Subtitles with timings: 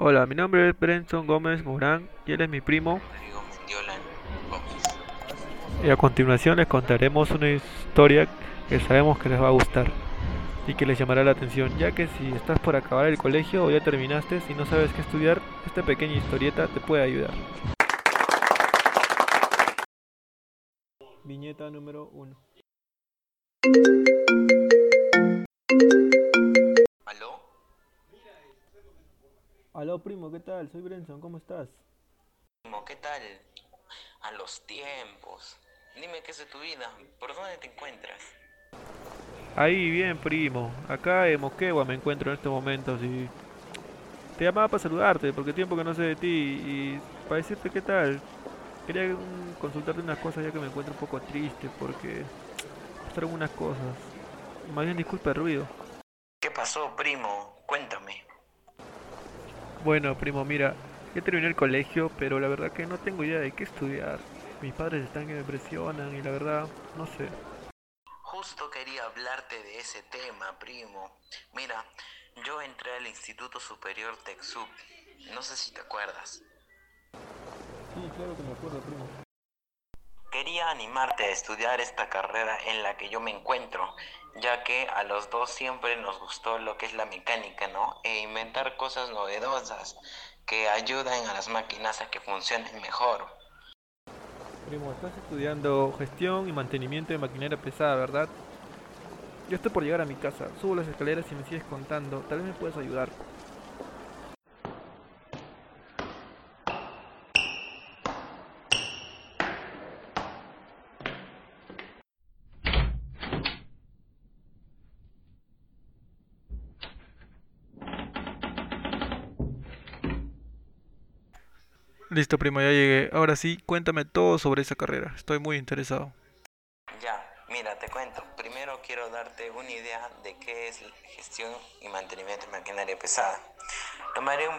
[0.00, 3.00] Hola, mi nombre es Brenson Gómez Morán y él es mi primo.
[5.82, 8.28] Y a continuación les contaremos una historia
[8.68, 9.90] que sabemos que les va a gustar
[10.68, 13.72] y que les llamará la atención, ya que si estás por acabar el colegio o
[13.72, 17.32] ya terminaste y no sabes qué estudiar, esta pequeña historieta te puede ayudar.
[21.24, 22.36] Viñeta número 1.
[29.78, 30.68] Aló primo, ¿qué tal?
[30.72, 31.68] Soy Brenson, ¿cómo estás?
[32.62, 33.22] Primo, ¿qué tal?
[34.22, 35.56] A los tiempos.
[35.94, 36.90] Dime qué es de tu vida.
[37.20, 38.20] ¿Por dónde te encuentras?
[39.54, 40.72] Ahí, bien primo.
[40.88, 43.28] Acá en Moquegua me encuentro en estos momentos y...
[44.36, 47.80] Te llamaba para saludarte porque tiempo que no sé de ti y para decirte qué
[47.80, 48.20] tal.
[48.84, 49.14] Quería
[49.60, 52.24] consultarte unas cosas ya que me encuentro un poco triste porque
[53.06, 53.94] pasaron unas cosas.
[54.74, 55.68] Más bien disculpa el ruido.
[56.40, 57.62] ¿Qué pasó, primo?
[57.64, 58.26] Cuéntame.
[59.80, 60.78] Bueno, primo, mira,
[61.14, 64.28] ya terminé el colegio, pero la verdad que no tengo idea de qué estudiar.
[64.60, 67.36] Mis padres están que me presionan y la verdad, no sé.
[68.22, 71.18] Justo quería hablarte de ese tema, primo.
[71.52, 71.84] Mira,
[72.44, 74.68] yo entré al Instituto Superior TechSoup.
[75.34, 76.42] No sé si te acuerdas.
[77.92, 79.07] Sí, claro que me acuerdo, primo.
[80.30, 83.96] Quería animarte a estudiar esta carrera en la que yo me encuentro,
[84.42, 87.96] ya que a los dos siempre nos gustó lo que es la mecánica, ¿no?
[88.04, 89.96] E inventar cosas novedosas
[90.44, 93.26] que ayuden a las máquinas a que funcionen mejor.
[94.68, 98.28] Primo, estás estudiando gestión y mantenimiento de maquinaria pesada, ¿verdad?
[99.48, 100.48] Yo estoy por llegar a mi casa.
[100.60, 102.18] Subo las escaleras y me sigues contando.
[102.28, 103.08] Tal vez me puedas ayudar.
[122.10, 123.10] Listo, primo, ya llegué.
[123.12, 125.12] Ahora sí, cuéntame todo sobre esa carrera.
[125.14, 126.12] Estoy muy interesado.
[127.02, 128.24] Ya, mira, te cuento.
[128.34, 130.82] Primero quiero darte una idea de qué es
[131.16, 131.52] gestión
[131.82, 133.38] y mantenimiento de maquinaria pesada.
[134.14, 134.58] Tomaré un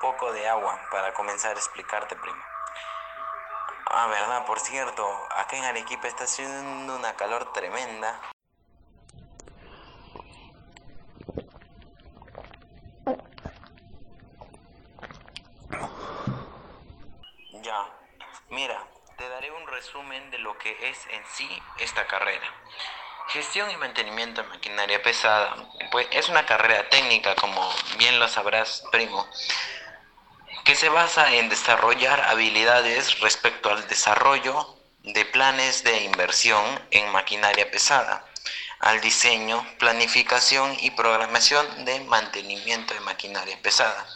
[0.00, 2.42] poco de agua para comenzar a explicarte, primo.
[3.90, 5.06] Ah, verdad, por cierto,
[5.36, 8.18] acá en Arequipa está haciendo una calor tremenda.
[17.66, 17.84] Ya,
[18.50, 18.80] mira,
[19.18, 21.48] te daré un resumen de lo que es en sí
[21.80, 22.46] esta carrera.
[23.30, 25.56] Gestión y mantenimiento de maquinaria pesada,
[25.90, 27.68] pues es una carrera técnica, como
[27.98, 29.28] bien lo sabrás, primo,
[30.64, 37.68] que se basa en desarrollar habilidades respecto al desarrollo de planes de inversión en maquinaria
[37.68, 38.24] pesada,
[38.78, 44.06] al diseño, planificación y programación de mantenimiento de maquinaria pesada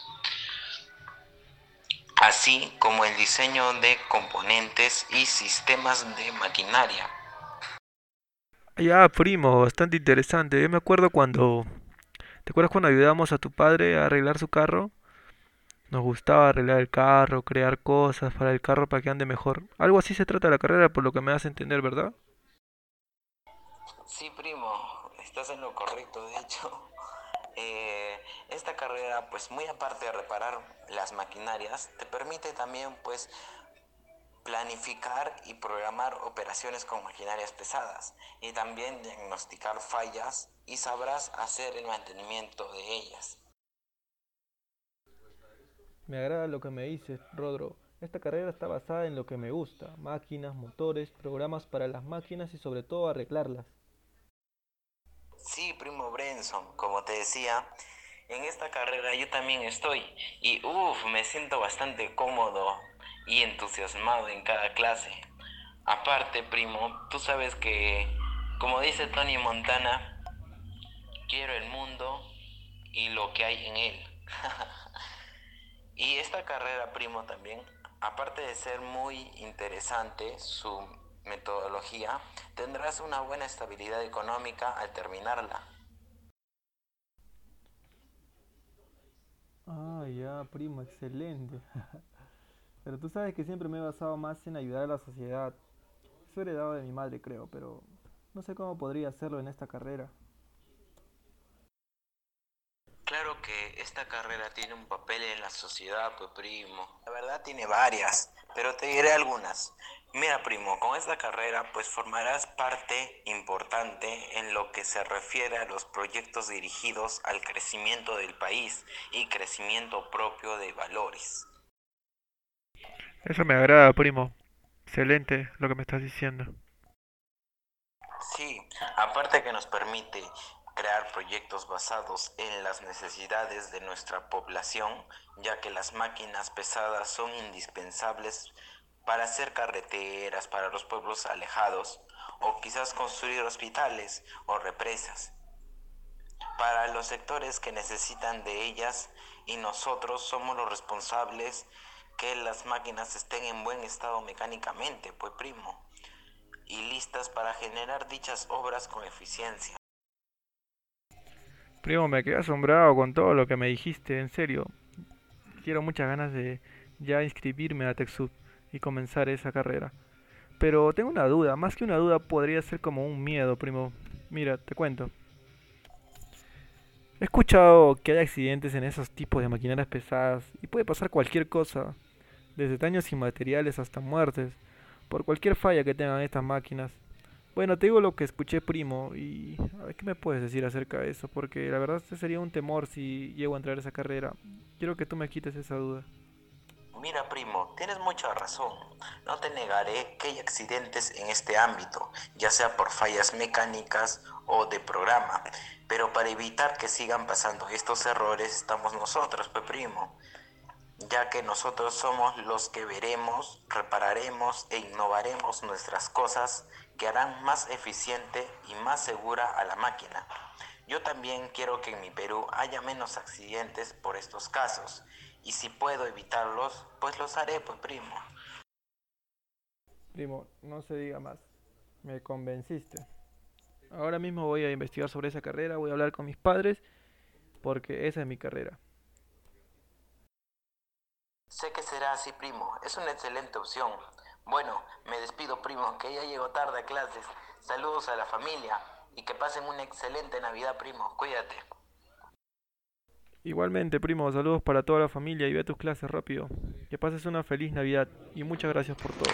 [2.21, 7.09] así como el diseño de componentes y sistemas de maquinaria.
[8.77, 10.61] Ya, primo, bastante interesante.
[10.63, 11.65] Yo me acuerdo cuando...
[12.45, 14.91] ¿Te acuerdas cuando ayudamos a tu padre a arreglar su carro?
[15.91, 19.65] Nos gustaba arreglar el carro, crear cosas para el carro para que ande mejor.
[19.77, 22.15] Algo así se trata la carrera, por lo que me das a entender, ¿verdad?
[24.07, 24.73] Sí, primo,
[25.23, 26.91] estás en lo correcto, de hecho.
[27.57, 33.29] Eh, esta carrera, pues muy aparte de reparar las maquinarias, te permite también, pues,
[34.45, 41.87] planificar y programar operaciones con maquinarias pesadas y también diagnosticar fallas y sabrás hacer el
[41.87, 43.39] mantenimiento de ellas.
[46.07, 47.77] Me agrada lo que me dices, Rodro.
[48.01, 49.95] Esta carrera está basada en lo que me gusta.
[49.99, 53.67] Máquinas, motores, programas para las máquinas y sobre todo arreglarlas.
[55.37, 56.11] Sí, primo
[56.77, 57.69] Como te decía,
[58.29, 60.01] en esta carrera yo también estoy
[60.41, 62.81] y uff, me siento bastante cómodo
[63.27, 65.13] y entusiasmado en cada clase.
[65.85, 68.07] Aparte, primo, tú sabes que,
[68.59, 70.23] como dice Tony Montana,
[71.29, 72.23] quiero el mundo
[72.93, 74.05] y lo que hay en él.
[75.95, 77.61] y esta carrera, primo, también,
[78.01, 80.89] aparte de ser muy interesante, su
[81.25, 82.19] metodología,
[82.55, 85.61] tendrás una buena estabilidad económica al terminarla.
[89.67, 91.61] Ah, ya, primo, excelente.
[92.85, 95.55] Pero tú sabes que siempre me he basado más en ayudar a la sociedad.
[96.31, 97.83] Eso heredado de mi madre, creo, pero
[98.35, 100.09] no sé cómo podría hacerlo en esta carrera.
[103.05, 107.01] Claro que esta carrera tiene un papel en la sociedad, pues primo.
[107.05, 109.75] La verdad tiene varias, pero te diré algunas.
[110.13, 115.67] Mira, primo, con esta carrera pues formarás parte importante en lo que se refiere a
[115.67, 121.47] los proyectos dirigidos al crecimiento del país y crecimiento propio de valores.
[123.25, 124.33] Eso me agrada, primo.
[124.87, 126.47] Excelente lo que me estás diciendo.
[128.37, 128.61] Sí,
[128.97, 130.23] aparte que nos permite
[130.75, 135.05] crear proyectos basados en las necesidades de nuestra población,
[135.39, 138.53] ya que las máquinas pesadas son indispensables
[139.05, 142.01] para hacer carreteras para los pueblos alejados
[142.41, 145.33] o quizás construir hospitales o represas.
[146.59, 149.11] Para los sectores que necesitan de ellas
[149.47, 151.67] y nosotros somos los responsables
[152.17, 155.83] que las máquinas estén en buen estado mecánicamente, pues primo,
[156.67, 159.80] y listas para generar dichas obras con eficiencia.
[161.83, 164.67] Primo, me quedé asombrado con todo lo que me dijiste, en serio.
[165.65, 166.61] Quiero muchas ganas de
[166.99, 168.31] ya inscribirme a TechSoup
[168.73, 169.93] y comenzar esa carrera.
[170.59, 173.93] Pero tengo una duda, más que una duda podría ser como un miedo, primo.
[174.29, 175.11] Mira, te cuento.
[177.19, 181.49] He escuchado que hay accidentes en esos tipos de maquinarias pesadas y puede pasar cualquier
[181.49, 181.95] cosa,
[182.57, 184.53] desde daños inmateriales hasta muertes,
[185.09, 186.93] por cualquier falla que tengan estas máquinas.
[187.55, 190.99] Bueno, te digo lo que escuché, primo, y a ver, ¿qué me puedes decir acerca
[190.99, 191.29] de eso?
[191.29, 194.33] Porque la verdad este sería un temor si llego a entrar a esa carrera.
[194.79, 196.05] Quiero que tú me quites esa duda.
[197.01, 198.73] Mira, primo, tienes mucha razón.
[199.25, 204.67] No te negaré que hay accidentes en este ámbito, ya sea por fallas mecánicas o
[204.67, 205.43] de programa.
[205.89, 210.19] Pero para evitar que sigan pasando estos errores estamos nosotros, pues primo.
[211.09, 216.69] Ya que nosotros somos los que veremos, repararemos e innovaremos nuestras cosas
[216.99, 220.27] que harán más eficiente y más segura a la máquina.
[220.87, 225.03] Yo también quiero que en mi Perú haya menos accidentes por estos casos
[225.43, 228.15] y si puedo evitarlos, pues los haré, pues primo.
[230.13, 231.39] Primo, no se diga más.
[232.03, 232.99] Me convenciste.
[233.91, 236.83] Ahora mismo voy a investigar sobre esa carrera, voy a hablar con mis padres,
[237.63, 238.79] porque esa es mi carrera.
[241.49, 242.73] Sé que será así, primo.
[242.85, 243.91] Es una excelente opción.
[244.45, 247.25] Bueno, me despido, primo, que ya llego tarde a clases.
[247.61, 248.79] Saludos a la familia
[249.17, 251.13] y que pasen una excelente Navidad, primo.
[251.17, 251.57] Cuídate.
[253.43, 256.49] Igualmente, primo, saludos para toda la familia y ve a tus clases rápido.
[256.89, 259.33] Que pases una feliz Navidad y muchas gracias por todo.